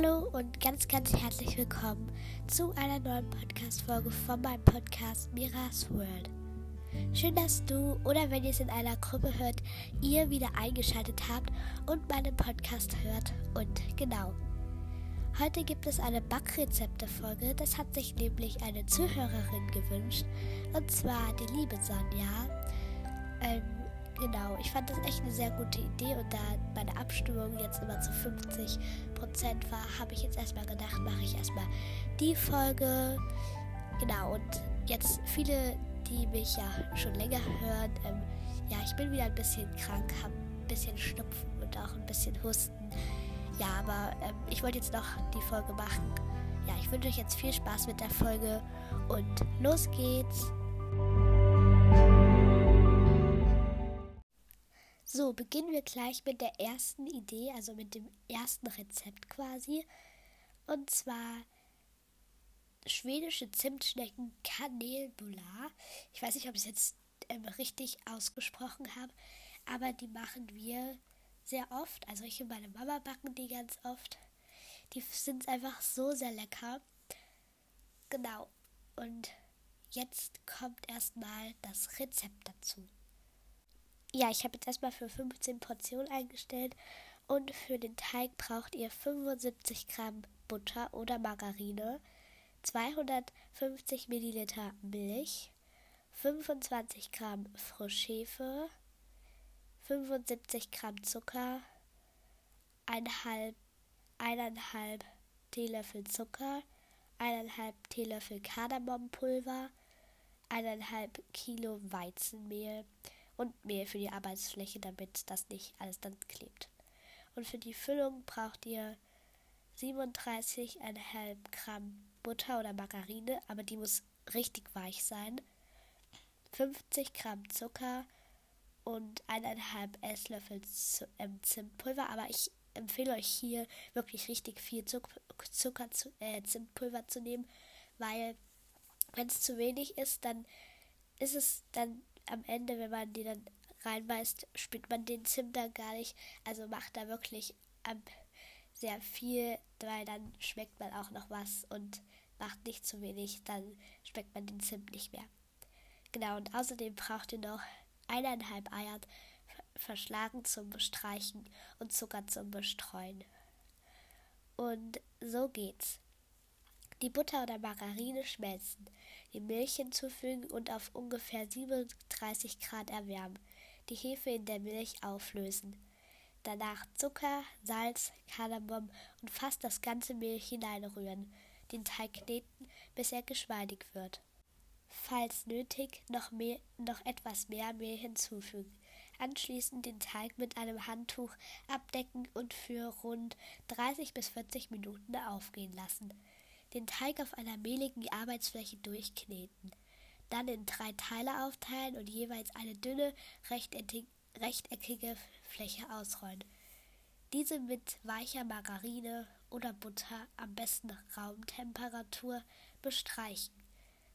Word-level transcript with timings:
Hallo 0.00 0.28
und 0.30 0.60
ganz, 0.60 0.86
ganz 0.86 1.12
herzlich 1.12 1.58
willkommen 1.58 2.08
zu 2.46 2.72
einer 2.76 3.00
neuen 3.00 3.28
Podcast-Folge 3.30 4.12
von 4.12 4.40
meinem 4.40 4.62
Podcast 4.62 5.32
Miras 5.34 5.90
World. 5.90 6.30
Schön, 7.12 7.34
dass 7.34 7.64
du 7.64 7.98
oder 8.04 8.30
wenn 8.30 8.44
ihr 8.44 8.50
es 8.50 8.60
in 8.60 8.70
einer 8.70 8.94
Gruppe 8.96 9.36
hört, 9.36 9.56
ihr 10.00 10.30
wieder 10.30 10.50
eingeschaltet 10.56 11.20
habt 11.28 11.50
und 11.86 12.08
meinen 12.08 12.36
Podcast 12.36 12.94
hört. 13.02 13.32
Und 13.54 13.80
genau, 13.96 14.32
heute 15.40 15.64
gibt 15.64 15.84
es 15.84 15.98
eine 15.98 16.20
Backrezepte-Folge. 16.20 17.56
Das 17.56 17.76
hat 17.76 17.92
sich 17.92 18.14
nämlich 18.14 18.62
eine 18.62 18.86
Zuhörerin 18.86 19.66
gewünscht. 19.72 20.26
Und 20.74 20.88
zwar 20.92 21.34
die 21.40 21.52
liebe 21.54 21.76
Sonja. 21.82 22.46
Ähm, 23.40 23.77
Genau, 24.20 24.56
ich 24.60 24.70
fand 24.72 24.90
das 24.90 24.98
echt 25.06 25.22
eine 25.22 25.30
sehr 25.30 25.50
gute 25.52 25.78
Idee 25.78 26.16
und 26.16 26.32
da 26.32 26.38
meine 26.74 26.96
Abstimmung 26.96 27.56
jetzt 27.58 27.80
immer 27.80 28.00
zu 28.00 28.10
50% 28.10 28.78
war, 29.70 29.98
habe 29.98 30.12
ich 30.12 30.22
jetzt 30.22 30.36
erstmal 30.36 30.66
gedacht, 30.66 30.98
mache 31.00 31.22
ich 31.22 31.36
erstmal 31.36 31.66
die 32.18 32.34
Folge. 32.34 33.16
Genau, 34.00 34.34
und 34.34 34.62
jetzt 34.86 35.20
viele, 35.24 35.76
die 36.08 36.26
mich 36.26 36.56
ja 36.56 36.96
schon 36.96 37.14
länger 37.14 37.38
hören, 37.60 37.90
ähm, 38.06 38.22
ja, 38.68 38.78
ich 38.84 38.94
bin 38.96 39.12
wieder 39.12 39.24
ein 39.24 39.34
bisschen 39.34 39.68
krank, 39.76 40.12
habe 40.22 40.34
ein 40.34 40.66
bisschen 40.66 40.98
Schnupfen 40.98 41.48
und 41.60 41.76
auch 41.78 41.94
ein 41.94 42.06
bisschen 42.06 42.34
Husten. 42.42 42.90
Ja, 43.58 43.68
aber 43.80 44.16
ähm, 44.26 44.34
ich 44.50 44.62
wollte 44.62 44.78
jetzt 44.78 44.92
noch 44.92 45.06
die 45.34 45.42
Folge 45.42 45.72
machen. 45.74 46.12
Ja, 46.66 46.74
ich 46.80 46.90
wünsche 46.90 47.08
euch 47.08 47.18
jetzt 47.18 47.36
viel 47.36 47.52
Spaß 47.52 47.86
mit 47.86 48.00
der 48.00 48.10
Folge 48.10 48.62
und 49.08 49.44
los 49.60 49.88
geht's. 49.90 50.50
So, 55.10 55.32
beginnen 55.32 55.72
wir 55.72 55.80
gleich 55.80 56.22
mit 56.26 56.42
der 56.42 56.60
ersten 56.60 57.06
Idee, 57.06 57.50
also 57.54 57.72
mit 57.72 57.94
dem 57.94 58.10
ersten 58.28 58.66
Rezept 58.66 59.30
quasi. 59.30 59.86
Und 60.66 60.90
zwar 60.90 61.46
schwedische 62.86 63.50
Zimtschnecken 63.50 64.36
Kanelbullar. 64.44 65.70
Ich 66.12 66.20
weiß 66.20 66.34
nicht, 66.34 66.46
ob 66.46 66.54
ich 66.54 66.60
es 66.60 66.66
jetzt 66.66 66.96
ähm, 67.30 67.46
richtig 67.56 67.96
ausgesprochen 68.04 68.94
habe, 68.96 69.14
aber 69.64 69.94
die 69.94 70.08
machen 70.08 70.46
wir 70.50 70.98
sehr 71.42 71.66
oft. 71.70 72.06
Also 72.06 72.24
ich 72.24 72.42
und 72.42 72.48
meine 72.48 72.68
Mama 72.68 72.98
backen 72.98 73.34
die 73.34 73.48
ganz 73.48 73.78
oft. 73.84 74.18
Die 74.92 75.00
sind 75.00 75.48
einfach 75.48 75.80
so 75.80 76.12
sehr 76.12 76.32
lecker. 76.32 76.82
Genau. 78.10 78.50
Und 78.96 79.30
jetzt 79.90 80.46
kommt 80.46 80.86
erstmal 80.86 81.54
das 81.62 81.98
Rezept 81.98 82.46
dazu. 82.46 82.86
Ja, 84.14 84.30
ich 84.30 84.44
habe 84.44 84.54
jetzt 84.54 84.66
erstmal 84.66 84.92
für 84.92 85.08
15 85.08 85.60
Portionen 85.60 86.08
eingestellt. 86.10 86.74
Und 87.26 87.54
für 87.54 87.78
den 87.78 87.94
Teig 87.96 88.36
braucht 88.38 88.74
ihr 88.74 88.90
75 88.90 89.86
Gramm 89.88 90.22
Butter 90.48 90.92
oder 90.94 91.18
Margarine, 91.18 92.00
250 92.62 94.08
Milliliter 94.08 94.72
Milch, 94.80 95.52
25 96.14 97.12
Gramm 97.12 97.44
Frischhefe, 97.54 98.70
75 99.82 100.70
Gramm 100.70 101.02
Zucker, 101.02 101.60
1,5 102.86 103.54
eineinhalb 104.16 105.04
Teelöffel 105.50 106.04
Zucker, 106.04 106.62
1,5 107.18 107.74
Teelöffel 107.90 108.40
Kardemompulver, 108.40 109.68
1,5 110.48 111.20
Kilo 111.34 111.78
Weizenmehl, 111.82 112.86
und 113.38 113.64
Mehl 113.64 113.86
für 113.86 113.98
die 113.98 114.10
Arbeitsfläche, 114.10 114.80
damit 114.80 115.30
das 115.30 115.48
nicht 115.48 115.72
alles 115.78 116.00
dann 116.00 116.18
klebt. 116.28 116.68
Und 117.34 117.46
für 117.46 117.58
die 117.58 117.72
Füllung 117.72 118.24
braucht 118.26 118.66
ihr 118.66 118.98
37,5 119.78 121.36
Gramm 121.52 122.04
Butter 122.22 122.58
oder 122.58 122.72
Margarine, 122.72 123.40
aber 123.46 123.62
die 123.62 123.76
muss 123.76 124.02
richtig 124.34 124.64
weich 124.74 125.04
sein, 125.04 125.40
50 126.52 127.14
Gramm 127.14 127.48
Zucker 127.48 128.04
und 128.82 129.22
1,5 129.28 130.02
Esslöffel 130.02 130.60
ähm, 131.18 131.38
Zimtpulver, 131.42 132.10
aber 132.10 132.28
ich 132.28 132.50
empfehle 132.74 133.12
euch 133.14 133.26
hier 133.26 133.66
wirklich 133.94 134.28
richtig 134.28 134.60
viel 134.60 134.84
Zucker, 134.84 135.90
zu, 135.90 136.12
äh, 136.18 136.42
Zimtpulver 136.42 137.06
zu 137.06 137.20
nehmen, 137.20 137.48
weil 137.98 138.34
wenn 139.14 139.28
es 139.28 139.40
zu 139.40 139.58
wenig 139.58 139.96
ist, 139.96 140.24
dann 140.24 140.44
ist 141.20 141.34
es 141.34 141.62
dann 141.72 142.02
am 142.30 142.44
Ende, 142.46 142.78
wenn 142.78 142.90
man 142.90 143.12
die 143.12 143.24
dann 143.24 143.44
reinbeißt, 143.82 144.46
spürt 144.54 144.88
man 144.90 145.04
den 145.04 145.24
Zimt 145.24 145.56
dann 145.56 145.72
gar 145.74 145.92
nicht. 145.94 146.16
Also 146.44 146.66
macht 146.66 146.96
da 146.96 147.08
wirklich 147.08 147.54
ähm, 147.88 148.02
sehr 148.72 149.00
viel, 149.00 149.58
weil 149.80 150.04
dann 150.04 150.32
schmeckt 150.38 150.78
man 150.80 150.92
auch 150.92 151.10
noch 151.10 151.30
was 151.30 151.64
und 151.70 152.02
macht 152.38 152.64
nicht 152.66 152.86
zu 152.86 153.00
wenig, 153.00 153.42
dann 153.44 153.76
schmeckt 154.04 154.34
man 154.34 154.46
den 154.46 154.60
Zimt 154.60 154.92
nicht 154.92 155.12
mehr. 155.12 155.24
Genau, 156.12 156.36
und 156.36 156.54
außerdem 156.54 156.94
braucht 156.94 157.32
ihr 157.32 157.38
noch 157.38 157.60
eineinhalb 158.06 158.72
Eier 158.72 159.00
verschlagen 159.76 160.44
zum 160.44 160.70
Bestreichen 160.70 161.48
und 161.78 161.92
Zucker 161.92 162.26
zum 162.26 162.50
Bestreuen. 162.50 163.24
Und 164.56 165.00
so 165.20 165.48
geht's. 165.48 166.00
Die 167.00 167.10
Butter 167.10 167.44
oder 167.44 167.58
Margarine 167.58 168.24
schmelzen 168.24 168.88
die 169.32 169.40
Milch 169.40 169.76
hinzufügen 169.76 170.44
und 170.44 170.70
auf 170.70 170.90
ungefähr 170.94 171.46
37 171.46 172.60
Grad 172.60 172.90
erwärmen. 172.90 173.38
Die 173.88 173.94
Hefe 173.94 174.30
in 174.30 174.44
der 174.44 174.60
Milch 174.60 174.94
auflösen. 175.02 175.76
Danach 176.42 176.86
Zucker, 176.94 177.42
Salz, 177.62 178.12
Kardamom 178.34 178.90
und 179.20 179.30
fast 179.30 179.64
das 179.64 179.80
ganze 179.80 180.14
Mehl 180.14 180.38
hineinrühren. 180.38 181.32
Den 181.72 181.84
Teig 181.84 182.14
kneten, 182.14 182.68
bis 182.94 183.12
er 183.12 183.22
geschmeidig 183.22 183.84
wird. 183.92 184.22
Falls 184.88 185.46
nötig, 185.46 186.02
noch, 186.08 186.30
mehr, 186.30 186.58
noch 186.78 187.04
etwas 187.04 187.48
mehr 187.48 187.72
Mehl 187.74 187.96
hinzufügen. 187.96 188.74
Anschließend 189.18 189.84
den 189.84 189.98
Teig 190.00 190.38
mit 190.38 190.56
einem 190.56 190.86
Handtuch 190.86 191.32
abdecken 191.66 192.28
und 192.34 192.54
für 192.54 192.94
rund 193.02 193.36
30 193.68 194.14
bis 194.14 194.28
40 194.28 194.70
Minuten 194.70 195.16
aufgehen 195.16 195.72
lassen 195.72 196.14
den 196.74 196.86
Teig 196.86 197.20
auf 197.20 197.34
einer 197.34 197.56
mehligen 197.56 198.08
Arbeitsfläche 198.10 198.76
durchkneten, 198.76 199.72
dann 200.30 200.48
in 200.48 200.66
drei 200.66 200.92
Teile 200.92 201.46
aufteilen 201.46 201.96
und 201.96 202.08
jeweils 202.08 202.54
eine 202.54 202.74
dünne, 202.74 203.14
rechteckige 203.50 205.16
Fläche 205.44 205.90
ausrollen. 205.90 206.44
Diese 207.32 207.58
mit 207.60 207.98
weicher 208.04 208.44
Margarine 208.44 209.26
oder 209.50 209.72
Butter, 209.72 210.26
am 210.36 210.54
besten 210.54 210.96
Raumtemperatur, 211.16 212.42
bestreichen. 212.82 213.54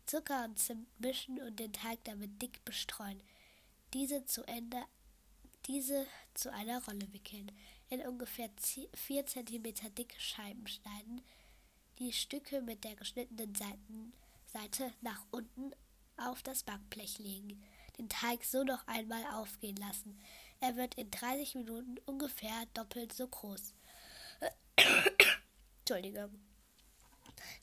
Zucker 0.06 0.46
und 0.46 0.60
Zimt 0.60 0.88
mischen 1.00 1.42
und 1.42 1.60
den 1.60 1.74
Teig 1.74 2.04
damit 2.04 2.42
dick 2.42 2.64
bestreuen. 2.66 3.22
Diese 3.94 4.26
zu 4.26 4.44
Ende 4.44 4.84
diese 5.68 6.06
zu 6.34 6.52
einer 6.52 6.84
Rolle 6.84 7.12
wickeln, 7.14 7.50
in 7.90 8.02
ungefähr 8.02 8.50
4 8.94 9.26
cm 9.26 9.64
dicke 9.96 10.20
Scheiben 10.20 10.68
schneiden, 10.68 11.22
die 12.00 12.14
Stücke 12.14 12.62
mit 12.62 12.84
der 12.84 12.96
geschnittenen 12.96 13.54
Seiten, 13.56 14.14
Seite 14.46 14.94
nach 15.02 15.26
unten 15.32 15.72
auf 16.18 16.44
das 16.44 16.64
Backblech 16.64 17.20
legen. 17.20 17.62
Den 17.98 18.10
Teig 18.10 18.44
so 18.44 18.64
noch 18.64 18.88
einmal 18.88 19.24
aufgehen 19.34 19.78
lassen. 19.78 20.20
Er 20.60 20.76
wird 20.76 20.96
in 20.96 21.12
30 21.12 21.56
Minuten 21.56 21.98
ungefähr 22.06 22.66
doppelt 22.74 23.14
so 23.14 23.28
groß. 23.28 23.74
Entschuldigung. 25.80 26.40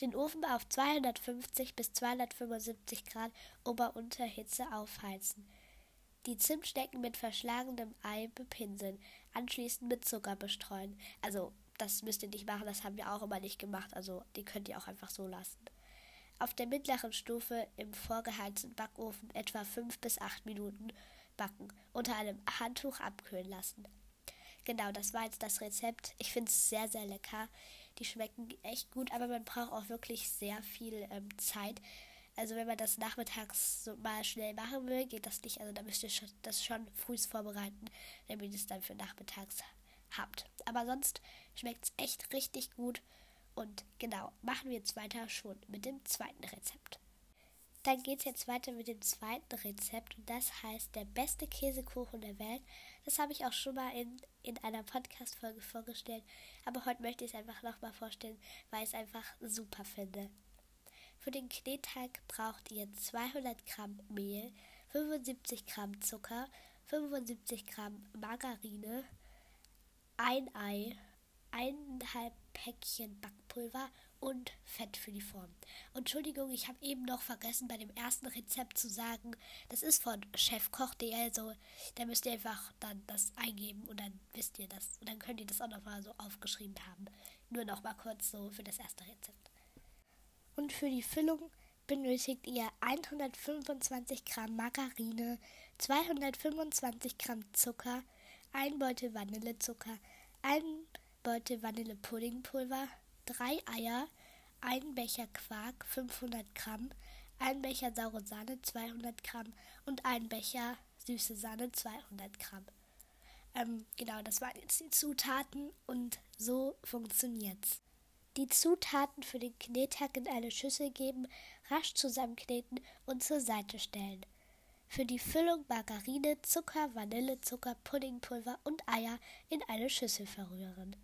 Den 0.01 0.15
Ofen 0.15 0.45
auf 0.45 0.69
250 0.69 1.75
bis 1.75 1.93
275 1.93 3.05
Grad 3.05 3.33
Ober-Unterhitze 3.65 4.65
aufheizen. 4.73 5.47
Die 6.27 6.37
Zimtschnecken 6.37 7.01
mit 7.01 7.17
verschlagenem 7.17 7.95
Ei 8.03 8.29
bepinseln, 8.35 9.01
anschließend 9.33 9.89
mit 9.89 10.05
Zucker 10.05 10.37
bestreuen. 10.37 10.99
Also 11.23 11.53
das 11.81 12.03
müsst 12.03 12.23
ihr 12.23 12.29
nicht 12.29 12.47
machen, 12.47 12.67
das 12.67 12.85
haben 12.85 12.97
wir 12.97 13.13
auch 13.13 13.23
immer 13.23 13.41
nicht 13.41 13.59
gemacht. 13.59 13.95
Also 13.95 14.23
die 14.37 14.45
könnt 14.45 14.69
ihr 14.69 14.79
auch 14.79 14.87
einfach 14.87 15.11
so 15.11 15.27
lassen. 15.27 15.59
Auf 16.39 16.55
der 16.55 16.67
mittleren 16.67 17.13
Stufe 17.13 17.67
im 17.77 17.93
vorgeheizten 17.93 18.75
Backofen 18.75 19.31
etwa 19.35 19.65
5 19.65 19.99
bis 19.99 20.19
8 20.19 20.47
Minuten 20.47 20.89
backen, 21.37 21.69
unter 21.93 22.17
einem 22.17 22.41
Handtuch 22.59 23.01
abkühlen 23.01 23.49
lassen. 23.49 23.85
Genau, 24.65 24.93
das 24.93 25.13
war 25.15 25.25
jetzt 25.25 25.43
das 25.43 25.61
Rezept. 25.61 26.15
Ich 26.19 26.33
finde 26.33 26.51
es 26.51 26.69
sehr, 26.69 26.87
sehr 26.89 27.07
lecker. 27.07 27.49
Die 27.99 28.05
schmecken 28.05 28.49
echt 28.63 28.91
gut, 28.91 29.13
aber 29.13 29.27
man 29.27 29.45
braucht 29.45 29.73
auch 29.73 29.89
wirklich 29.89 30.31
sehr 30.31 30.63
viel 30.63 31.07
ähm, 31.11 31.29
Zeit. 31.39 31.81
Also 32.37 32.55
wenn 32.57 32.67
man 32.67 32.77
das 32.77 32.99
nachmittags 32.99 33.85
so 33.85 33.97
mal 33.97 34.23
schnell 34.25 34.55
machen 34.55 34.87
will, 34.87 35.07
geht 35.07 35.27
das 35.27 35.43
nicht. 35.43 35.61
Also 35.61 35.73
da 35.73 35.83
müsst 35.83 36.03
ihr 36.03 36.11
das 36.43 36.65
schon 36.65 36.87
früh 36.95 37.19
vorbereiten, 37.19 37.87
damit 38.29 38.55
es 38.55 38.67
dann 38.67 38.83
für 38.83 38.95
nachmittags 38.95 39.59
habt. 40.17 40.45
Aber 40.65 40.87
sonst 40.87 41.21
schmeckt 41.55 41.85
es 41.85 41.93
echt 41.97 42.33
richtig 42.33 42.71
gut. 42.73 43.03
Und 43.55 43.85
genau, 43.99 44.33
machen 44.43 44.71
wir 44.71 44.79
jetzt 44.79 44.97
weiter 44.97 45.29
schon 45.29 45.59
mit 45.69 45.85
dem 45.85 46.05
zweiten 46.05 46.45
Rezept. 46.45 46.99
Dann 47.83 48.03
geht 48.03 48.19
es 48.19 48.25
jetzt 48.27 48.47
weiter 48.47 48.73
mit 48.73 48.89
dem 48.89 49.01
zweiten 49.01 49.55
Rezept 49.55 50.17
und 50.19 50.29
das 50.29 50.63
heißt 50.63 50.95
der 50.95 51.07
beste 51.07 51.47
Käsekuchen 51.47 52.21
der 52.21 52.39
Welt. 52.39 52.63
Das 53.07 53.19
habe 53.19 53.33
ich 53.33 53.47
auch 53.47 53.55
schon 53.55 53.75
mal 53.75 53.91
in, 53.97 54.21
in 54.43 54.59
einer 54.59 54.83
Podcast-Folge 54.83 55.63
vorgestellt, 55.63 56.23
aber 56.67 56.85
heute 56.85 57.01
möchte 57.01 57.25
ich 57.25 57.33
es 57.33 57.39
einfach 57.39 57.63
nochmal 57.63 57.95
vorstellen, 57.95 58.39
weil 58.71 58.83
ich 58.83 58.91
es 58.91 58.95
einfach 58.95 59.25
super 59.41 59.83
finde. 59.87 60.29
Für 61.19 61.31
den 61.31 61.49
Kneteig 61.49 62.21
braucht 62.29 62.71
ihr 62.71 62.93
200 62.93 63.65
Gramm 63.67 63.99
Mehl, 64.11 64.53
75 64.89 65.65
Gramm 65.65 66.01
Zucker, 66.03 66.49
75 66.87 67.67
Gramm 67.67 68.07
Margarine, 68.13 69.05
ein 70.23 70.55
Ei, 70.55 70.95
eineinhalb 71.51 72.35
Päckchen 72.53 73.19
Backpulver 73.21 73.89
und 74.19 74.53
Fett 74.65 74.99
für 74.99 75.13
die 75.13 75.23
Form. 75.23 75.49
Entschuldigung, 75.95 76.51
ich 76.53 76.69
habe 76.69 76.77
eben 76.83 77.05
noch 77.05 77.23
vergessen, 77.23 77.69
bei 77.69 77.79
dem 77.79 77.89
ersten 77.97 78.27
Rezept 78.27 78.77
zu 78.77 78.91
sagen, 78.91 79.35
das 79.71 79.83
ist 79.83 80.03
von 80.03 80.21
chefkoch.de, 80.37 81.15
also 81.15 81.53
da 81.95 82.05
müsst 82.05 82.27
ihr 82.27 82.33
einfach 82.33 82.73
dann 82.81 83.03
das 83.07 83.33
eingeben 83.37 83.85
und 83.89 83.99
dann 83.99 84.21
wisst 84.35 84.59
ihr 84.59 84.69
das. 84.69 84.99
Und 85.01 85.09
dann 85.09 85.19
könnt 85.19 85.41
ihr 85.41 85.47
das 85.47 85.63
auch 85.63 85.69
nochmal 85.69 86.03
so 86.03 86.13
aufgeschrieben 86.19 86.77
haben. 86.87 87.07
Nur 87.49 87.65
nochmal 87.65 87.97
kurz 87.97 88.31
so 88.31 88.51
für 88.51 88.63
das 88.63 88.79
erste 88.79 89.05
Rezept. 89.05 89.51
Und 90.55 90.71
für 90.71 90.91
die 90.91 91.03
Füllung 91.03 91.51
benötigt 91.87 92.47
ihr 92.47 92.69
125 92.81 94.27
Gramm 94.27 94.55
Margarine, 94.55 95.39
225 95.79 97.17
Gramm 97.17 97.43
Zucker, 97.55 98.03
ein 98.53 98.79
Beutel 98.79 99.15
Vanillezucker, 99.15 99.99
ein 100.43 100.63
Beutel 101.23 101.63
Vanillepuddingpulver, 101.63 102.89
drei 103.27 103.59
Eier, 103.67 104.09
ein 104.61 104.95
Becher 104.95 105.27
Quark 105.29 105.85
500 105.87 106.55
Gramm, 106.55 106.91
ein 107.39 107.63
Becher 107.63 107.93
saure 107.95 108.25
Sahne 108.25 108.61
200 108.61 109.23
Gramm 109.25 109.53
und 109.87 110.05
ein 110.05 110.29
Becher 110.29 110.77
süße 111.07 111.37
Sahne 111.37 111.73
200 111.73 112.39
Gramm. 112.39 112.65
Ähm, 113.55 113.87
genau, 113.97 114.23
das 114.23 114.41
waren 114.41 114.59
jetzt 114.61 114.81
die 114.81 114.91
Zutaten 114.91 115.71
und 115.87 116.21
so 116.39 116.77
funktioniert's. 116.85 117.81
Die 118.37 118.47
Zutaten 118.47 119.23
für 119.23 119.39
den 119.39 119.59
Knethack 119.59 120.17
in 120.17 120.29
eine 120.29 120.51
Schüssel 120.51 120.91
geben, 120.91 121.27
rasch 121.69 121.95
zusammenkneten 121.95 122.81
und 123.07 123.25
zur 123.25 123.41
Seite 123.41 123.79
stellen. 123.79 124.25
Für 124.93 125.05
die 125.05 125.21
Füllung 125.21 125.65
Margarine, 125.69 126.43
Zucker, 126.43 126.93
Vanillezucker, 126.97 127.77
Puddingpulver 127.85 128.59
und 128.65 128.83
Eier 128.89 129.21
in 129.49 129.63
eine 129.69 129.89
Schüssel 129.89 130.27
verrühren. 130.27 130.97